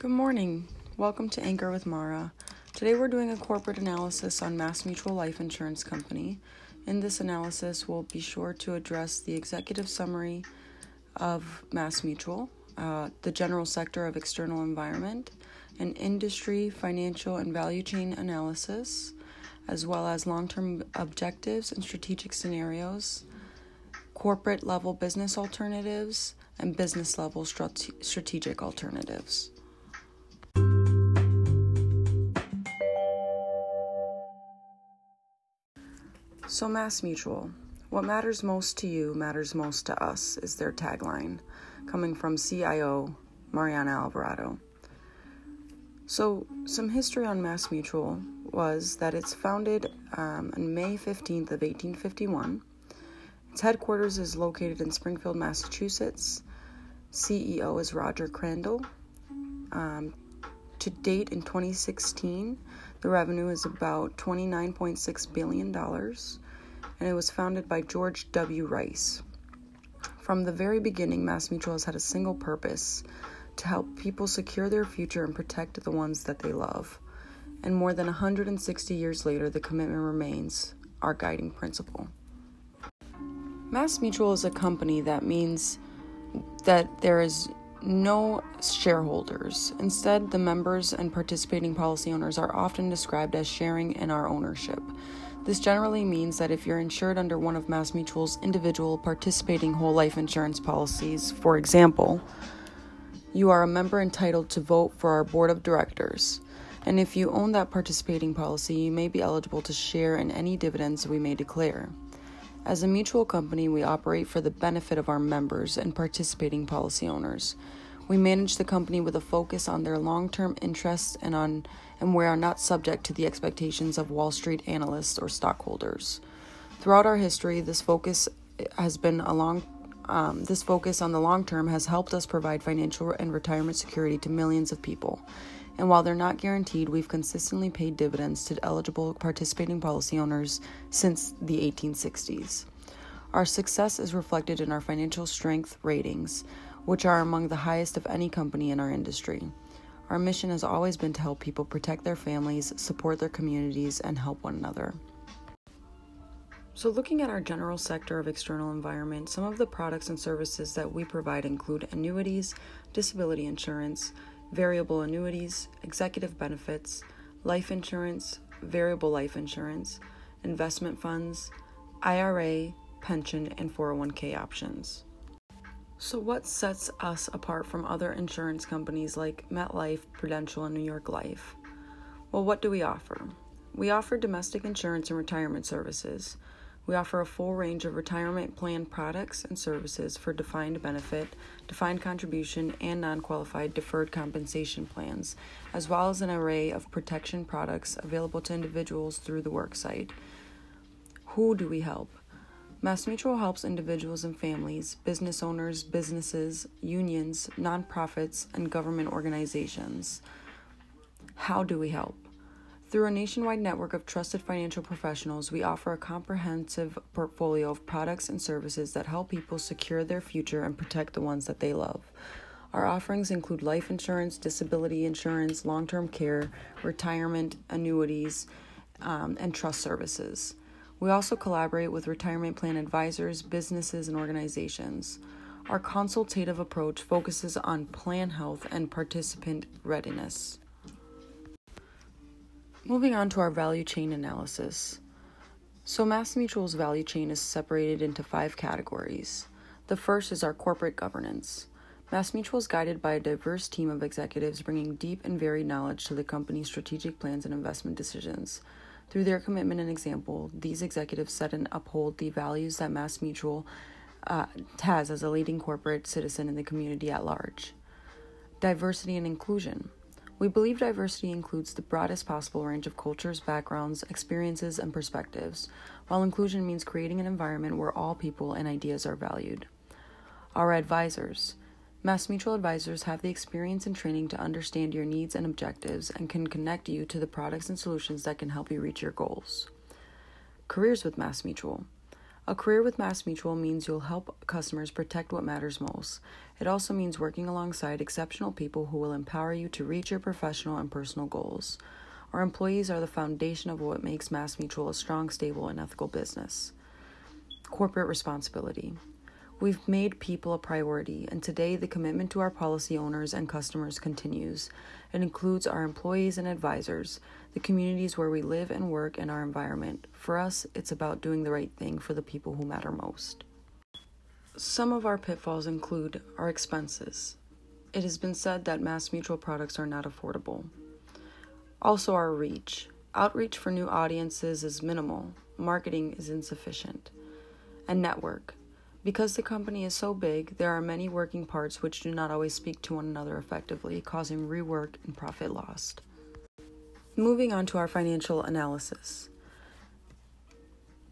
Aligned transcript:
Good 0.00 0.12
morning. 0.12 0.68
Welcome 0.96 1.28
to 1.30 1.42
Anchor 1.42 1.72
with 1.72 1.84
Mara. 1.84 2.32
Today 2.72 2.94
we're 2.94 3.08
doing 3.08 3.32
a 3.32 3.36
corporate 3.36 3.78
analysis 3.78 4.42
on 4.42 4.56
Mass 4.56 4.86
Mutual 4.86 5.12
Life 5.12 5.40
Insurance 5.40 5.82
Company. 5.82 6.38
In 6.86 7.00
this 7.00 7.18
analysis, 7.18 7.88
we'll 7.88 8.04
be 8.04 8.20
sure 8.20 8.52
to 8.60 8.76
address 8.76 9.18
the 9.18 9.34
executive 9.34 9.88
summary 9.88 10.44
of 11.16 11.64
Mass 11.72 12.04
Mutual, 12.04 12.48
uh, 12.76 13.08
the 13.22 13.32
general 13.32 13.66
sector 13.66 14.06
of 14.06 14.16
external 14.16 14.62
environment, 14.62 15.32
an 15.80 15.94
industry, 15.94 16.70
financial, 16.70 17.38
and 17.38 17.52
value 17.52 17.82
chain 17.82 18.12
analysis, 18.12 19.14
as 19.66 19.84
well 19.84 20.06
as 20.06 20.28
long 20.28 20.46
term 20.46 20.84
objectives 20.94 21.72
and 21.72 21.82
strategic 21.82 22.32
scenarios, 22.32 23.24
corporate 24.14 24.64
level 24.64 24.94
business 24.94 25.36
alternatives, 25.36 26.36
and 26.56 26.76
business 26.76 27.18
level 27.18 27.44
strate- 27.44 27.90
strategic 28.00 28.62
alternatives. 28.62 29.50
So, 36.58 36.68
Mass 36.68 37.04
Mutual, 37.04 37.52
what 37.88 38.02
matters 38.02 38.42
most 38.42 38.78
to 38.78 38.88
you 38.88 39.14
matters 39.14 39.54
most 39.54 39.86
to 39.86 40.02
us, 40.02 40.36
is 40.38 40.56
their 40.56 40.72
tagline, 40.72 41.38
coming 41.86 42.16
from 42.16 42.36
CIO 42.36 43.16
Mariana 43.52 43.92
Alvarado. 43.92 44.58
So, 46.06 46.48
some 46.64 46.88
history 46.88 47.26
on 47.26 47.40
Mass 47.40 47.70
Mutual 47.70 48.20
was 48.42 48.96
that 48.96 49.14
it's 49.14 49.32
founded 49.32 49.86
um, 50.16 50.52
on 50.56 50.74
May 50.74 50.96
15th 50.96 51.52
of 51.52 51.62
1851. 51.62 52.60
Its 53.52 53.60
headquarters 53.60 54.18
is 54.18 54.34
located 54.34 54.80
in 54.80 54.90
Springfield, 54.90 55.36
Massachusetts. 55.36 56.42
CEO 57.12 57.80
is 57.80 57.94
Roger 57.94 58.26
Crandall. 58.26 58.84
Um, 59.70 60.12
to 60.80 60.90
date 60.90 61.28
in 61.28 61.42
2016, 61.42 62.58
the 63.00 63.08
revenue 63.08 63.48
is 63.48 63.64
about 63.64 64.16
$29.6 64.16 65.32
billion, 65.32 65.72
and 67.00 67.08
it 67.08 67.14
was 67.14 67.30
founded 67.30 67.68
by 67.68 67.80
George 67.82 68.30
W. 68.32 68.66
Rice. 68.66 69.22
From 70.20 70.44
the 70.44 70.52
very 70.52 70.80
beginning, 70.80 71.24
Mass 71.24 71.50
Mutual 71.50 71.74
has 71.74 71.84
had 71.84 71.96
a 71.96 72.00
single 72.00 72.34
purpose 72.34 73.02
to 73.56 73.68
help 73.68 73.96
people 73.96 74.26
secure 74.26 74.68
their 74.68 74.84
future 74.84 75.24
and 75.24 75.34
protect 75.34 75.82
the 75.82 75.90
ones 75.90 76.24
that 76.24 76.38
they 76.38 76.52
love. 76.52 76.98
And 77.62 77.74
more 77.74 77.92
than 77.92 78.06
160 78.06 78.94
years 78.94 79.26
later, 79.26 79.50
the 79.50 79.60
commitment 79.60 80.00
remains 80.00 80.74
our 81.02 81.14
guiding 81.14 81.50
principle. 81.50 82.08
Mass 83.70 84.00
Mutual 84.00 84.32
is 84.32 84.44
a 84.44 84.50
company 84.50 85.00
that 85.02 85.22
means 85.22 85.78
that 86.64 87.00
there 87.00 87.20
is 87.20 87.48
no 87.82 88.42
shareholders. 88.62 89.72
Instead, 89.78 90.30
the 90.30 90.38
members 90.38 90.92
and 90.92 91.12
participating 91.12 91.74
policy 91.74 92.12
owners 92.12 92.38
are 92.38 92.54
often 92.54 92.88
described 92.88 93.34
as 93.34 93.46
sharing 93.46 93.92
in 93.92 94.10
our 94.10 94.28
ownership. 94.28 94.82
This 95.48 95.60
generally 95.60 96.04
means 96.04 96.36
that 96.36 96.50
if 96.50 96.66
you're 96.66 96.78
insured 96.78 97.16
under 97.16 97.38
one 97.38 97.56
of 97.56 97.68
MassMutual's 97.68 98.38
individual 98.42 98.98
participating 98.98 99.72
whole 99.72 99.94
life 99.94 100.18
insurance 100.18 100.60
policies, 100.60 101.32
for 101.32 101.56
example, 101.56 102.20
you 103.32 103.48
are 103.48 103.62
a 103.62 103.66
member 103.66 104.02
entitled 104.02 104.50
to 104.50 104.60
vote 104.60 104.92
for 104.98 105.08
our 105.08 105.24
board 105.24 105.48
of 105.48 105.62
directors. 105.62 106.42
And 106.84 107.00
if 107.00 107.16
you 107.16 107.30
own 107.30 107.52
that 107.52 107.70
participating 107.70 108.34
policy, 108.34 108.74
you 108.74 108.92
may 108.92 109.08
be 109.08 109.22
eligible 109.22 109.62
to 109.62 109.72
share 109.72 110.18
in 110.18 110.30
any 110.30 110.58
dividends 110.58 111.08
we 111.08 111.18
may 111.18 111.34
declare. 111.34 111.88
As 112.66 112.82
a 112.82 112.86
mutual 112.86 113.24
company, 113.24 113.70
we 113.70 113.82
operate 113.82 114.28
for 114.28 114.42
the 114.42 114.50
benefit 114.50 114.98
of 114.98 115.08
our 115.08 115.18
members 115.18 115.78
and 115.78 115.96
participating 115.96 116.66
policy 116.66 117.08
owners. 117.08 117.56
We 118.08 118.16
manage 118.16 118.56
the 118.56 118.64
company 118.64 119.02
with 119.02 119.14
a 119.16 119.20
focus 119.20 119.68
on 119.68 119.84
their 119.84 119.98
long-term 119.98 120.56
interests 120.62 121.16
and 121.20 121.34
on 121.34 121.66
and 122.00 122.14
we 122.14 122.24
are 122.24 122.36
not 122.36 122.60
subject 122.60 123.04
to 123.04 123.12
the 123.12 123.26
expectations 123.26 123.98
of 123.98 124.10
Wall 124.10 124.30
Street 124.30 124.62
analysts 124.66 125.18
or 125.18 125.28
stockholders. 125.28 126.20
Throughout 126.80 127.06
our 127.06 127.16
history, 127.16 127.60
this 127.60 127.82
focus 127.82 128.28
has 128.78 128.96
been 128.96 129.20
a 129.20 129.34
long 129.34 129.62
um, 130.08 130.44
this 130.44 130.62
focus 130.62 131.02
on 131.02 131.12
the 131.12 131.20
long 131.20 131.44
term 131.44 131.68
has 131.68 131.84
helped 131.84 132.14
us 132.14 132.24
provide 132.24 132.62
financial 132.62 133.10
and 133.18 133.30
retirement 133.30 133.76
security 133.76 134.16
to 134.18 134.30
millions 134.30 134.72
of 134.72 134.80
people. 134.80 135.20
And 135.76 135.90
while 135.90 136.02
they're 136.02 136.14
not 136.14 136.38
guaranteed, 136.38 136.88
we've 136.88 137.08
consistently 137.08 137.68
paid 137.68 137.98
dividends 137.98 138.46
to 138.46 138.64
eligible 138.64 139.12
participating 139.14 139.80
policy 139.80 140.18
owners 140.18 140.62
since 140.88 141.34
the 141.42 141.70
1860s. 141.70 142.64
Our 143.34 143.44
success 143.44 144.00
is 144.00 144.14
reflected 144.14 144.62
in 144.62 144.72
our 144.72 144.80
financial 144.80 145.26
strength 145.26 145.76
ratings, 145.82 146.44
which 146.88 147.04
are 147.04 147.20
among 147.20 147.48
the 147.48 147.54
highest 147.54 147.98
of 147.98 148.06
any 148.06 148.30
company 148.30 148.70
in 148.70 148.80
our 148.80 148.90
industry. 148.90 149.42
Our 150.08 150.18
mission 150.18 150.48
has 150.48 150.64
always 150.64 150.96
been 150.96 151.12
to 151.12 151.20
help 151.20 151.38
people 151.38 151.66
protect 151.66 152.02
their 152.02 152.16
families, 152.16 152.72
support 152.76 153.18
their 153.18 153.28
communities, 153.28 154.00
and 154.00 154.18
help 154.18 154.42
one 154.42 154.54
another. 154.54 154.94
So, 156.72 156.88
looking 156.88 157.20
at 157.20 157.28
our 157.28 157.42
general 157.42 157.76
sector 157.76 158.18
of 158.18 158.26
external 158.26 158.72
environment, 158.72 159.28
some 159.28 159.44
of 159.44 159.58
the 159.58 159.66
products 159.66 160.08
and 160.08 160.18
services 160.18 160.74
that 160.76 160.90
we 160.90 161.04
provide 161.04 161.44
include 161.44 161.86
annuities, 161.92 162.54
disability 162.94 163.44
insurance, 163.44 164.14
variable 164.52 165.02
annuities, 165.02 165.68
executive 165.82 166.38
benefits, 166.38 167.02
life 167.44 167.70
insurance, 167.70 168.40
variable 168.62 169.10
life 169.10 169.36
insurance, 169.36 170.00
investment 170.42 170.98
funds, 170.98 171.50
IRA, 172.02 172.72
pension, 173.02 173.52
and 173.58 173.76
401k 173.76 174.38
options. 174.38 175.04
So, 176.00 176.20
what 176.20 176.46
sets 176.46 176.92
us 177.00 177.28
apart 177.32 177.66
from 177.66 177.84
other 177.84 178.12
insurance 178.12 178.64
companies 178.64 179.16
like 179.16 179.44
MetLife, 179.50 180.02
Prudential, 180.12 180.64
and 180.64 180.72
New 180.72 180.84
York 180.84 181.08
Life? 181.08 181.56
Well, 182.30 182.44
what 182.44 182.62
do 182.62 182.70
we 182.70 182.82
offer? 182.82 183.28
We 183.74 183.90
offer 183.90 184.16
domestic 184.16 184.64
insurance 184.64 185.10
and 185.10 185.18
retirement 185.18 185.66
services. 185.66 186.36
We 186.86 186.94
offer 186.94 187.20
a 187.20 187.26
full 187.26 187.56
range 187.56 187.84
of 187.84 187.96
retirement 187.96 188.54
plan 188.54 188.86
products 188.86 189.44
and 189.44 189.58
services 189.58 190.16
for 190.16 190.32
defined 190.32 190.80
benefit, 190.80 191.34
defined 191.66 192.00
contribution, 192.00 192.76
and 192.80 193.00
non 193.00 193.20
qualified 193.20 193.74
deferred 193.74 194.12
compensation 194.12 194.86
plans, 194.86 195.34
as 195.74 195.88
well 195.88 196.10
as 196.10 196.22
an 196.22 196.30
array 196.30 196.70
of 196.70 196.88
protection 196.92 197.44
products 197.44 197.98
available 198.00 198.40
to 198.42 198.54
individuals 198.54 199.18
through 199.18 199.42
the 199.42 199.50
worksite. 199.50 200.12
Who 201.30 201.56
do 201.56 201.68
we 201.68 201.80
help? 201.80 202.08
MassMutual 202.82 203.40
helps 203.40 203.64
individuals 203.64 204.22
and 204.22 204.38
families, 204.38 204.98
business 205.04 205.42
owners, 205.42 205.82
businesses, 205.82 206.68
unions, 206.80 207.50
nonprofits, 207.58 208.46
and 208.54 208.70
government 208.70 209.10
organizations. 209.10 210.22
How 211.34 211.64
do 211.64 211.76
we 211.76 211.88
help? 211.88 212.14
Through 212.88 213.06
a 213.06 213.10
nationwide 213.10 213.58
network 213.58 213.94
of 213.94 214.06
trusted 214.06 214.42
financial 214.42 214.82
professionals, 214.82 215.50
we 215.50 215.64
offer 215.64 215.92
a 215.92 215.98
comprehensive 215.98 216.96
portfolio 217.14 217.70
of 217.70 217.84
products 217.84 218.28
and 218.28 218.40
services 218.40 218.92
that 218.92 219.06
help 219.06 219.28
people 219.28 219.58
secure 219.58 220.04
their 220.04 220.20
future 220.20 220.62
and 220.62 220.78
protect 220.78 221.14
the 221.14 221.20
ones 221.20 221.46
that 221.46 221.58
they 221.58 221.74
love. 221.74 222.12
Our 222.72 222.86
offerings 222.86 223.32
include 223.32 223.62
life 223.62 223.90
insurance, 223.90 224.38
disability 224.38 225.04
insurance, 225.04 225.64
long 225.64 225.88
term 225.88 226.06
care, 226.06 226.48
retirement, 226.84 227.56
annuities, 227.70 228.46
um, 229.00 229.36
and 229.40 229.52
trust 229.52 229.80
services. 229.80 230.54
We 231.00 231.10
also 231.10 231.36
collaborate 231.36 231.92
with 231.92 232.08
retirement 232.08 232.56
plan 232.56 232.76
advisors, 232.76 233.42
businesses, 233.42 234.08
and 234.08 234.16
organizations. 234.16 235.20
Our 235.68 235.78
consultative 235.78 236.58
approach 236.58 237.02
focuses 237.02 237.56
on 237.56 237.86
plan 237.86 238.30
health 238.30 238.66
and 238.70 238.90
participant 238.90 239.66
readiness. 239.84 240.58
Moving 242.84 243.14
on 243.14 243.28
to 243.30 243.40
our 243.40 243.50
value 243.50 243.84
chain 243.84 244.12
analysis. 244.12 245.00
So, 245.84 246.04
MassMutual's 246.04 246.74
value 246.74 247.04
chain 247.04 247.30
is 247.30 247.40
separated 247.40 248.02
into 248.02 248.22
five 248.22 248.56
categories. 248.56 249.46
The 249.86 249.96
first 249.96 250.32
is 250.32 250.42
our 250.42 250.54
corporate 250.54 250.96
governance. 250.96 251.66
MassMutual 252.10 252.58
is 252.58 252.66
guided 252.66 253.02
by 253.02 253.12
a 253.12 253.20
diverse 253.20 253.68
team 253.68 253.90
of 253.90 254.02
executives 254.02 254.62
bringing 254.62 254.96
deep 254.96 255.24
and 255.24 255.38
varied 255.38 255.66
knowledge 255.66 256.04
to 256.06 256.14
the 256.14 256.24
company's 256.24 256.66
strategic 256.66 257.18
plans 257.18 257.44
and 257.44 257.52
investment 257.52 257.96
decisions. 257.96 258.62
Through 259.10 259.24
their 259.24 259.40
commitment 259.40 259.80
and 259.80 259.88
example, 259.88 260.50
these 260.52 260.82
executives 260.82 261.32
set 261.32 261.52
and 261.52 261.68
uphold 261.72 262.18
the 262.18 262.30
values 262.30 262.76
that 262.76 262.90
MassMutual 262.90 263.64
uh, 264.26 264.46
has 264.82 265.10
as 265.10 265.22
a 265.22 265.30
leading 265.30 265.58
corporate 265.58 266.06
citizen 266.06 266.48
in 266.48 266.56
the 266.56 266.62
community 266.62 267.10
at 267.10 267.24
large. 267.24 267.72
Diversity 268.60 269.16
and 269.16 269.26
inclusion. 269.26 269.88
We 270.38 270.46
believe 270.46 270.78
diversity 270.78 271.32
includes 271.32 271.74
the 271.74 271.82
broadest 271.82 272.26
possible 272.26 272.64
range 272.64 272.86
of 272.86 272.96
cultures, 272.96 273.40
backgrounds, 273.40 274.04
experiences, 274.04 274.78
and 274.78 274.92
perspectives, 274.92 275.68
while 276.06 276.22
inclusion 276.22 276.66
means 276.66 276.84
creating 276.84 277.18
an 277.18 277.26
environment 277.26 277.76
where 277.76 277.96
all 277.96 278.14
people 278.14 278.52
and 278.52 278.68
ideas 278.68 279.04
are 279.04 279.16
valued. 279.16 279.66
Our 280.54 280.72
advisors. 280.72 281.54
MassMutual 282.04 282.54
advisors 282.54 283.02
have 283.02 283.22
the 283.22 283.28
experience 283.28 283.84
and 283.84 283.94
training 283.94 284.28
to 284.28 284.40
understand 284.40 284.94
your 284.94 285.04
needs 285.04 285.34
and 285.34 285.44
objectives 285.44 286.10
and 286.10 286.28
can 286.28 286.46
connect 286.46 286.88
you 286.88 287.04
to 287.04 287.18
the 287.18 287.26
products 287.26 287.68
and 287.68 287.76
solutions 287.76 288.22
that 288.22 288.38
can 288.38 288.50
help 288.50 288.70
you 288.70 288.80
reach 288.80 289.02
your 289.02 289.10
goals. 289.10 289.68
Careers 290.68 291.02
with 291.02 291.16
MassMutual. 291.16 291.84
A 292.46 292.54
career 292.54 292.84
with 292.84 292.98
MassMutual 292.98 293.58
means 293.58 293.88
you'll 293.88 294.00
help 294.00 294.36
customers 294.46 294.92
protect 294.92 295.32
what 295.32 295.42
matters 295.42 295.80
most, 295.80 296.20
It 296.60 296.68
also 296.68 296.94
means 296.94 297.18
working 297.18 297.48
alongside 297.48 298.00
exceptional 298.00 298.52
people 298.52 298.86
who 298.86 298.98
will 298.98 299.12
empower 299.12 299.52
you 299.52 299.68
to 299.70 299.84
reach 299.84 300.12
your 300.12 300.20
professional 300.20 300.78
and 300.78 300.90
personal 300.90 301.26
goals. 301.26 301.78
Our 302.32 302.42
employees 302.42 302.90
are 302.90 303.00
the 303.00 303.06
foundation 303.06 303.70
of 303.70 303.80
what 303.80 304.04
makes 304.04 304.28
MassMutual 304.28 304.88
a 304.88 304.94
strong, 304.94 305.30
stable, 305.30 305.68
and 305.68 305.80
ethical 305.80 306.08
business. 306.08 306.72
Corporate 307.64 308.06
responsibility. 308.06 308.92
We've 309.60 309.88
made 309.88 310.20
people 310.20 310.54
a 310.54 310.58
priority, 310.58 311.26
and 311.32 311.42
today 311.42 311.74
the 311.74 311.88
commitment 311.88 312.30
to 312.30 312.40
our 312.40 312.50
policy 312.50 312.96
owners 312.96 313.34
and 313.34 313.48
customers 313.48 313.98
continues. 313.98 314.70
It 315.12 315.20
includes 315.20 315.66
our 315.66 315.82
employees 315.82 316.38
and 316.38 316.46
advisors, 316.46 317.18
the 317.54 317.60
communities 317.60 318.16
where 318.16 318.30
we 318.30 318.40
live 318.40 318.70
and 318.70 318.88
work, 318.88 319.18
and 319.18 319.32
our 319.32 319.42
environment. 319.42 320.06
For 320.12 320.38
us, 320.38 320.64
it's 320.76 320.92
about 320.92 321.20
doing 321.20 321.42
the 321.42 321.50
right 321.50 321.72
thing 321.76 321.98
for 321.98 322.14
the 322.14 322.22
people 322.22 322.54
who 322.54 322.64
matter 322.64 322.92
most. 322.92 323.42
Some 324.56 324.92
of 324.92 325.04
our 325.04 325.18
pitfalls 325.18 325.66
include 325.66 326.22
our 326.38 326.48
expenses. 326.48 327.36
It 327.92 328.04
has 328.04 328.16
been 328.16 328.34
said 328.34 328.64
that 328.66 328.80
mass 328.80 329.12
mutual 329.12 329.38
products 329.38 329.76
are 329.76 329.86
not 329.86 330.04
affordable. 330.04 330.66
Also, 331.82 332.14
our 332.14 332.32
reach. 332.32 332.88
Outreach 333.12 333.58
for 333.58 333.72
new 333.72 333.88
audiences 333.88 334.62
is 334.62 334.84
minimal, 334.84 335.32
marketing 335.56 336.14
is 336.16 336.30
insufficient. 336.30 337.10
And 337.88 338.00
network. 338.00 338.54
Because 339.04 339.36
the 339.36 339.42
company 339.42 339.84
is 339.84 339.94
so 339.94 340.12
big, 340.12 340.58
there 340.58 340.70
are 340.72 340.80
many 340.80 341.08
working 341.08 341.46
parts 341.46 341.82
which 341.82 342.00
do 342.00 342.12
not 342.12 342.30
always 342.30 342.54
speak 342.54 342.82
to 342.82 342.94
one 342.94 343.06
another 343.06 343.36
effectively, 343.36 344.00
causing 344.00 344.48
rework 344.48 344.94
and 345.06 345.16
profit 345.16 345.52
lost. 345.52 346.02
Moving 347.16 347.52
on 347.52 347.66
to 347.66 347.78
our 347.78 347.88
financial 347.88 348.42
analysis. 348.42 349.28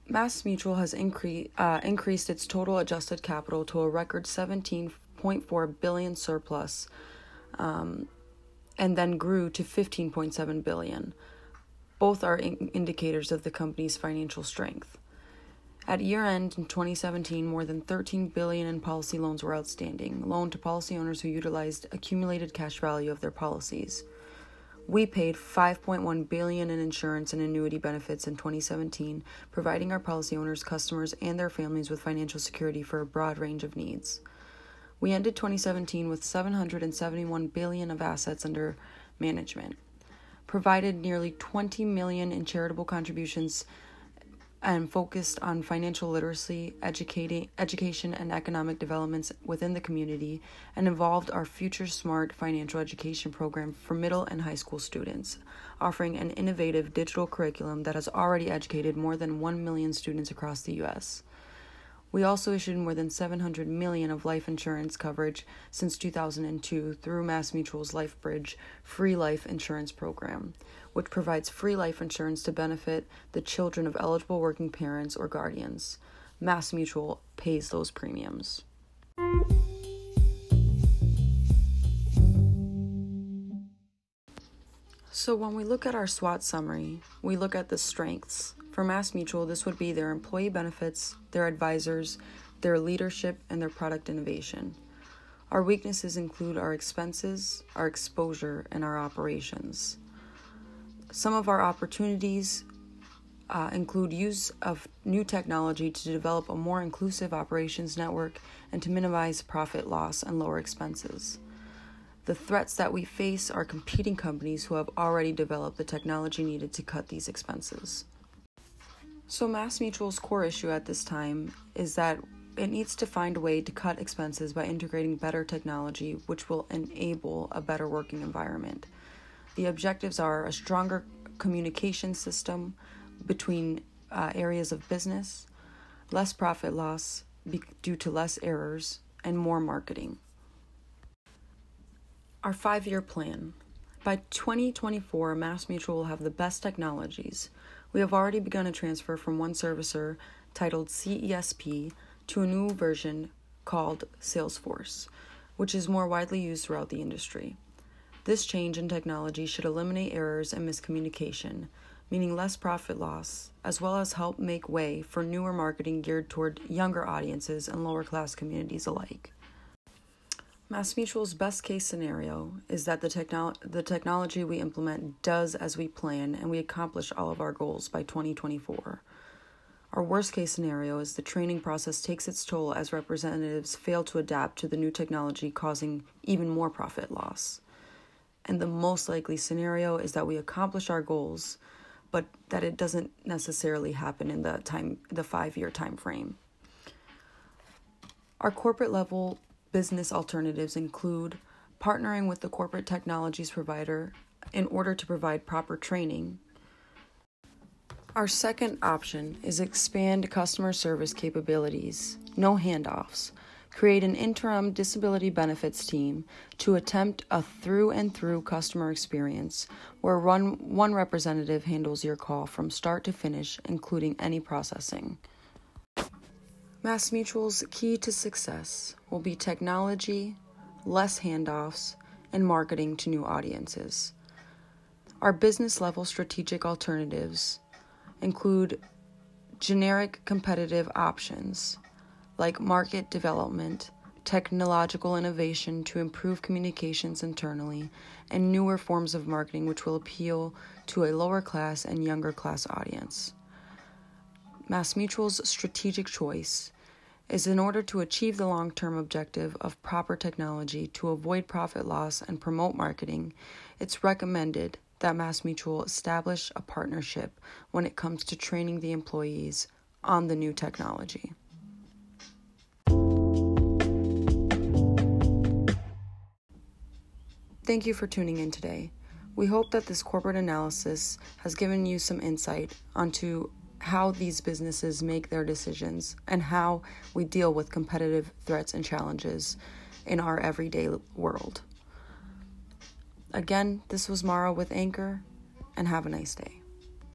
Mass 0.08 0.44
Mutual 0.44 0.76
has 0.76 0.94
incre- 0.94 1.50
uh, 1.58 1.80
increased 1.82 2.30
its 2.30 2.46
total 2.46 2.78
adjusted 2.78 3.22
capital 3.22 3.64
to 3.64 3.80
a 3.80 3.88
record 3.88 4.24
17.4 4.24 5.80
billion 5.80 6.14
surplus, 6.14 6.88
um, 7.58 8.08
and 8.78 8.96
then 8.96 9.16
grew 9.16 9.50
to 9.50 9.64
15.7 9.64 10.62
billion. 10.62 11.12
Both 11.98 12.22
are 12.22 12.36
in- 12.36 12.68
indicators 12.68 13.32
of 13.32 13.42
the 13.42 13.50
company's 13.50 13.96
financial 13.96 14.44
strength. 14.44 14.96
At 15.88 16.00
year 16.00 16.24
end 16.24 16.56
in 16.58 16.64
2017, 16.64 17.46
more 17.46 17.64
than 17.64 17.80
13 17.80 18.28
billion 18.28 18.66
in 18.66 18.80
policy 18.80 19.20
loans 19.20 19.44
were 19.44 19.54
outstanding, 19.54 20.28
loaned 20.28 20.50
to 20.52 20.58
policy 20.58 20.96
owners 20.96 21.20
who 21.20 21.28
utilized 21.28 21.86
accumulated 21.92 22.52
cash 22.52 22.80
value 22.80 23.12
of 23.12 23.20
their 23.20 23.30
policies. 23.30 24.02
We 24.88 25.06
paid 25.06 25.36
5.1 25.36 26.28
billion 26.28 26.70
in 26.70 26.80
insurance 26.80 27.32
and 27.32 27.40
annuity 27.40 27.78
benefits 27.78 28.26
in 28.26 28.34
2017, 28.34 29.22
providing 29.52 29.92
our 29.92 30.00
policy 30.00 30.36
owners, 30.36 30.64
customers, 30.64 31.14
and 31.22 31.38
their 31.38 31.50
families 31.50 31.88
with 31.88 32.00
financial 32.00 32.40
security 32.40 32.82
for 32.82 33.00
a 33.00 33.06
broad 33.06 33.38
range 33.38 33.62
of 33.62 33.76
needs. 33.76 34.20
We 34.98 35.12
ended 35.12 35.36
2017 35.36 36.08
with 36.08 36.24
771 36.24 37.46
billion 37.48 37.92
of 37.92 38.02
assets 38.02 38.44
under 38.44 38.76
management, 39.20 39.76
provided 40.48 40.96
nearly 40.96 41.30
20 41.30 41.84
million 41.84 42.32
in 42.32 42.44
charitable 42.44 42.86
contributions 42.86 43.66
and 44.62 44.90
focused 44.90 45.38
on 45.40 45.62
financial 45.62 46.08
literacy, 46.08 46.74
educating, 46.82 47.48
education, 47.58 48.14
and 48.14 48.32
economic 48.32 48.78
developments 48.78 49.32
within 49.44 49.74
the 49.74 49.80
community, 49.80 50.40
and 50.74 50.88
involved 50.88 51.30
our 51.30 51.44
Future 51.44 51.86
Smart 51.86 52.32
financial 52.32 52.80
education 52.80 53.30
program 53.30 53.72
for 53.72 53.94
middle 53.94 54.24
and 54.24 54.42
high 54.42 54.54
school 54.54 54.78
students, 54.78 55.38
offering 55.80 56.16
an 56.16 56.30
innovative 56.32 56.94
digital 56.94 57.26
curriculum 57.26 57.82
that 57.84 57.94
has 57.94 58.08
already 58.08 58.50
educated 58.50 58.96
more 58.96 59.16
than 59.16 59.40
1 59.40 59.64
million 59.64 59.92
students 59.92 60.30
across 60.30 60.62
the 60.62 60.74
U.S. 60.74 61.22
We 62.12 62.22
also 62.24 62.52
issued 62.52 62.78
more 62.78 62.94
than 62.94 63.10
700 63.10 63.68
million 63.68 64.10
of 64.10 64.24
life 64.24 64.48
insurance 64.48 64.96
coverage 64.96 65.46
since 65.70 65.98
2002 65.98 66.94
through 66.94 67.24
MassMutual's 67.24 67.92
LifeBridge 67.92 68.54
free 68.82 69.16
life 69.16 69.44
insurance 69.44 69.92
program, 69.92 70.54
which 70.96 71.10
provides 71.10 71.50
free 71.50 71.76
life 71.76 72.00
insurance 72.00 72.42
to 72.42 72.50
benefit 72.50 73.06
the 73.32 73.40
children 73.42 73.86
of 73.86 73.94
eligible 74.00 74.40
working 74.40 74.70
parents 74.70 75.14
or 75.14 75.28
guardians. 75.28 75.98
Mass 76.40 76.72
Mutual 76.72 77.20
pays 77.36 77.68
those 77.68 77.90
premiums. 77.90 78.64
So, 85.10 85.36
when 85.36 85.54
we 85.54 85.64
look 85.64 85.84
at 85.84 85.94
our 85.94 86.06
SWOT 86.06 86.42
summary, 86.42 87.02
we 87.20 87.36
look 87.36 87.54
at 87.54 87.68
the 87.68 87.76
strengths, 87.76 88.54
for 88.70 88.82
Mass 88.82 89.12
Mutual, 89.12 89.44
this 89.44 89.66
would 89.66 89.78
be 89.78 89.92
their 89.92 90.10
employee 90.10 90.48
benefits, 90.48 91.14
their 91.32 91.46
advisors, 91.46 92.16
their 92.62 92.78
leadership, 92.78 93.38
and 93.50 93.60
their 93.60 93.68
product 93.68 94.08
innovation. 94.08 94.74
Our 95.50 95.62
weaknesses 95.62 96.16
include 96.16 96.56
our 96.56 96.72
expenses, 96.72 97.64
our 97.74 97.86
exposure, 97.86 98.64
and 98.72 98.82
our 98.82 98.98
operations. 98.98 99.98
Some 101.16 101.32
of 101.32 101.48
our 101.48 101.62
opportunities 101.62 102.64
uh, 103.48 103.70
include 103.72 104.12
use 104.12 104.52
of 104.60 104.86
new 105.06 105.24
technology 105.24 105.90
to 105.90 106.12
develop 106.12 106.50
a 106.50 106.54
more 106.54 106.82
inclusive 106.82 107.32
operations 107.32 107.96
network 107.96 108.38
and 108.70 108.82
to 108.82 108.90
minimize 108.90 109.40
profit 109.40 109.88
loss 109.88 110.22
and 110.22 110.38
lower 110.38 110.58
expenses. 110.58 111.38
The 112.26 112.34
threats 112.34 112.74
that 112.74 112.92
we 112.92 113.04
face 113.04 113.50
are 113.50 113.64
competing 113.64 114.14
companies 114.14 114.66
who 114.66 114.74
have 114.74 114.90
already 114.98 115.32
developed 115.32 115.78
the 115.78 115.84
technology 115.84 116.44
needed 116.44 116.74
to 116.74 116.82
cut 116.82 117.08
these 117.08 117.28
expenses. 117.28 118.04
So, 119.26 119.48
MassMutual's 119.48 120.18
core 120.18 120.44
issue 120.44 120.70
at 120.70 120.84
this 120.84 121.02
time 121.02 121.50
is 121.74 121.94
that 121.94 122.18
it 122.58 122.66
needs 122.66 122.94
to 122.96 123.06
find 123.06 123.38
a 123.38 123.40
way 123.40 123.62
to 123.62 123.72
cut 123.72 123.98
expenses 123.98 124.52
by 124.52 124.66
integrating 124.66 125.16
better 125.16 125.44
technology, 125.44 126.12
which 126.26 126.50
will 126.50 126.66
enable 126.70 127.48
a 127.52 127.62
better 127.62 127.88
working 127.88 128.20
environment. 128.20 128.84
The 129.56 129.66
objectives 129.66 130.20
are 130.20 130.44
a 130.44 130.52
stronger 130.52 131.04
communication 131.38 132.14
system 132.14 132.74
between 133.24 133.80
uh, 134.10 134.32
areas 134.34 134.70
of 134.72 134.88
business, 134.88 135.46
less 136.10 136.32
profit 136.32 136.72
loss 136.72 137.24
be- 137.48 137.62
due 137.82 137.96
to 137.96 138.10
less 138.10 138.38
errors, 138.42 139.00
and 139.24 139.36
more 139.36 139.60
marketing. 139.60 140.18
Our 142.44 142.52
five 142.52 142.86
year 142.86 143.02
plan. 143.02 143.54
By 144.04 144.20
2024, 144.30 145.34
MassMutual 145.34 145.88
will 145.88 146.04
have 146.04 146.22
the 146.22 146.30
best 146.30 146.62
technologies 146.62 147.50
we 147.96 148.00
have 148.00 148.12
already 148.12 148.40
begun 148.40 148.66
a 148.66 148.72
transfer 148.72 149.16
from 149.16 149.38
one 149.38 149.54
servicer 149.54 150.18
titled 150.52 150.88
CESP 150.88 151.92
to 152.26 152.42
a 152.42 152.46
new 152.46 152.68
version 152.68 153.30
called 153.64 154.04
Salesforce, 154.20 155.08
which 155.56 155.74
is 155.74 155.88
more 155.88 156.06
widely 156.06 156.38
used 156.38 156.64
throughout 156.64 156.90
the 156.90 157.00
industry. 157.00 157.56
This 158.26 158.44
change 158.44 158.76
in 158.76 158.88
technology 158.88 159.46
should 159.46 159.64
eliminate 159.64 160.12
errors 160.12 160.52
and 160.52 160.68
miscommunication, 160.68 161.68
meaning 162.10 162.34
less 162.34 162.56
profit 162.56 162.98
loss, 162.98 163.52
as 163.62 163.80
well 163.80 163.98
as 163.98 164.14
help 164.14 164.36
make 164.40 164.68
way 164.68 165.00
for 165.02 165.22
newer 165.22 165.52
marketing 165.52 166.02
geared 166.02 166.28
toward 166.28 166.58
younger 166.68 167.06
audiences 167.06 167.68
and 167.68 167.84
lower 167.84 168.02
class 168.02 168.34
communities 168.34 168.84
alike. 168.84 169.32
MassMutual's 170.68 171.34
best 171.34 171.62
case 171.62 171.86
scenario 171.86 172.54
is 172.68 172.84
that 172.84 173.00
the, 173.00 173.54
the 173.64 173.84
technology 173.84 174.42
we 174.42 174.58
implement 174.58 175.22
does 175.22 175.54
as 175.54 175.76
we 175.76 175.86
plan 175.86 176.34
and 176.34 176.50
we 176.50 176.58
accomplish 176.58 177.12
all 177.16 177.30
of 177.30 177.40
our 177.40 177.52
goals 177.52 177.88
by 177.88 178.02
2024. 178.02 179.02
Our 179.92 180.02
worst 180.02 180.32
case 180.32 180.50
scenario 180.50 180.98
is 180.98 181.14
the 181.14 181.22
training 181.22 181.60
process 181.60 182.02
takes 182.02 182.26
its 182.26 182.44
toll 182.44 182.74
as 182.74 182.92
representatives 182.92 183.76
fail 183.76 184.02
to 184.02 184.18
adapt 184.18 184.58
to 184.58 184.66
the 184.66 184.76
new 184.76 184.90
technology, 184.90 185.52
causing 185.52 186.02
even 186.24 186.48
more 186.48 186.70
profit 186.70 187.12
loss. 187.12 187.60
And 188.46 188.60
the 188.60 188.66
most 188.66 189.08
likely 189.08 189.36
scenario 189.36 189.96
is 189.96 190.12
that 190.12 190.26
we 190.26 190.36
accomplish 190.36 190.88
our 190.88 191.02
goals, 191.02 191.58
but 192.12 192.24
that 192.48 192.62
it 192.64 192.76
doesn't 192.76 193.10
necessarily 193.24 193.92
happen 193.92 194.30
in 194.30 194.42
the 194.42 194.58
time 194.58 194.98
the 195.10 195.22
5-year 195.22 195.70
time 195.70 195.96
frame. 195.96 196.38
Our 198.40 198.50
corporate 198.50 198.92
level 198.92 199.38
business 199.72 200.12
alternatives 200.12 200.76
include 200.76 201.38
partnering 201.80 202.28
with 202.28 202.40
the 202.40 202.48
corporate 202.48 202.86
technologies 202.86 203.50
provider 203.50 204.12
in 204.52 204.66
order 204.66 204.94
to 204.94 205.06
provide 205.06 205.44
proper 205.44 205.76
training. 205.76 206.38
Our 208.14 208.28
second 208.28 208.78
option 208.80 209.36
is 209.42 209.60
expand 209.60 210.30
customer 210.30 210.72
service 210.72 211.12
capabilities, 211.12 212.16
no 212.36 212.56
handoffs. 212.56 213.32
Create 213.76 214.02
an 214.02 214.14
interim 214.14 214.72
disability 214.72 215.28
benefits 215.28 215.84
team 215.84 216.24
to 216.56 216.76
attempt 216.76 217.26
a 217.30 217.42
through 217.42 217.90
and 217.90 218.14
through 218.14 218.40
customer 218.40 218.90
experience 218.90 219.66
where 220.00 220.18
one, 220.18 220.52
one 220.74 220.94
representative 220.94 221.64
handles 221.64 222.02
your 222.02 222.16
call 222.16 222.46
from 222.46 222.70
start 222.70 223.04
to 223.04 223.12
finish, 223.12 223.60
including 223.66 224.16
any 224.18 224.40
processing. 224.40 225.18
MassMutual's 226.82 227.64
key 227.70 227.98
to 227.98 228.10
success 228.10 228.96
will 229.10 229.20
be 229.20 229.36
technology, 229.36 230.36
less 230.86 231.20
handoffs, 231.20 231.96
and 232.32 232.46
marketing 232.46 232.96
to 232.96 233.10
new 233.10 233.26
audiences. 233.26 234.14
Our 235.20 235.34
business 235.34 235.82
level 235.82 236.06
strategic 236.06 236.64
alternatives 236.64 237.60
include 238.22 238.80
generic 239.60 240.22
competitive 240.24 240.90
options 240.96 241.76
like 242.38 242.60
market 242.60 243.10
development, 243.10 243.90
technological 244.24 245.16
innovation 245.16 245.84
to 245.84 245.98
improve 246.00 246.42
communications 246.42 247.22
internally, 247.22 247.88
and 248.30 248.50
newer 248.50 248.76
forms 248.76 249.14
of 249.14 249.28
marketing 249.28 249.66
which 249.66 249.86
will 249.86 249.96
appeal 249.96 250.54
to 250.86 251.04
a 251.04 251.14
lower 251.14 251.40
class 251.40 251.84
and 251.84 252.04
younger 252.04 252.32
class 252.32 252.66
audience. 252.70 253.32
MassMutual's 254.68 255.48
strategic 255.48 256.06
choice 256.06 256.72
is 257.28 257.46
in 257.46 257.58
order 257.58 257.82
to 257.82 258.00
achieve 258.00 258.36
the 258.36 258.46
long 258.46 258.70
term 258.70 258.96
objective 258.96 259.56
of 259.60 259.80
proper 259.82 260.16
technology 260.16 260.88
to 260.88 261.08
avoid 261.08 261.46
profit 261.46 261.86
loss 261.86 262.22
and 262.22 262.40
promote 262.40 262.74
marketing, 262.74 263.32
it's 263.80 264.04
recommended 264.04 264.78
that 265.00 265.14
MassMutual 265.14 265.86
establish 265.86 266.50
a 266.56 266.62
partnership 266.62 267.40
when 267.70 267.86
it 267.86 267.96
comes 267.96 268.24
to 268.24 268.36
training 268.36 268.80
the 268.80 268.92
employees 268.92 269.68
on 270.02 270.28
the 270.28 270.36
new 270.36 270.52
technology. 270.52 271.32
Thank 277.66 277.84
you 277.84 277.94
for 277.94 278.06
tuning 278.06 278.38
in 278.38 278.52
today. 278.52 278.92
We 279.34 279.46
hope 279.46 279.72
that 279.72 279.86
this 279.86 280.00
corporate 280.00 280.36
analysis 280.36 281.18
has 281.38 281.56
given 281.56 281.84
you 281.84 281.98
some 281.98 282.20
insight 282.20 282.70
onto 282.94 283.50
how 283.80 284.12
these 284.12 284.40
businesses 284.40 285.02
make 285.02 285.30
their 285.30 285.44
decisions 285.44 286.14
and 286.28 286.40
how 286.40 286.82
we 287.12 287.24
deal 287.24 287.52
with 287.52 287.72
competitive 287.72 288.30
threats 288.44 288.72
and 288.72 288.84
challenges 288.84 289.56
in 290.06 290.20
our 290.20 290.38
everyday 290.38 290.90
world. 291.16 291.62
Again, 293.32 293.82
this 293.88 294.08
was 294.08 294.22
Mara 294.22 294.52
with 294.52 294.70
Anchor, 294.70 295.22
and 295.76 295.88
have 295.88 296.06
a 296.06 296.08
nice 296.08 296.36
day. 296.36 296.60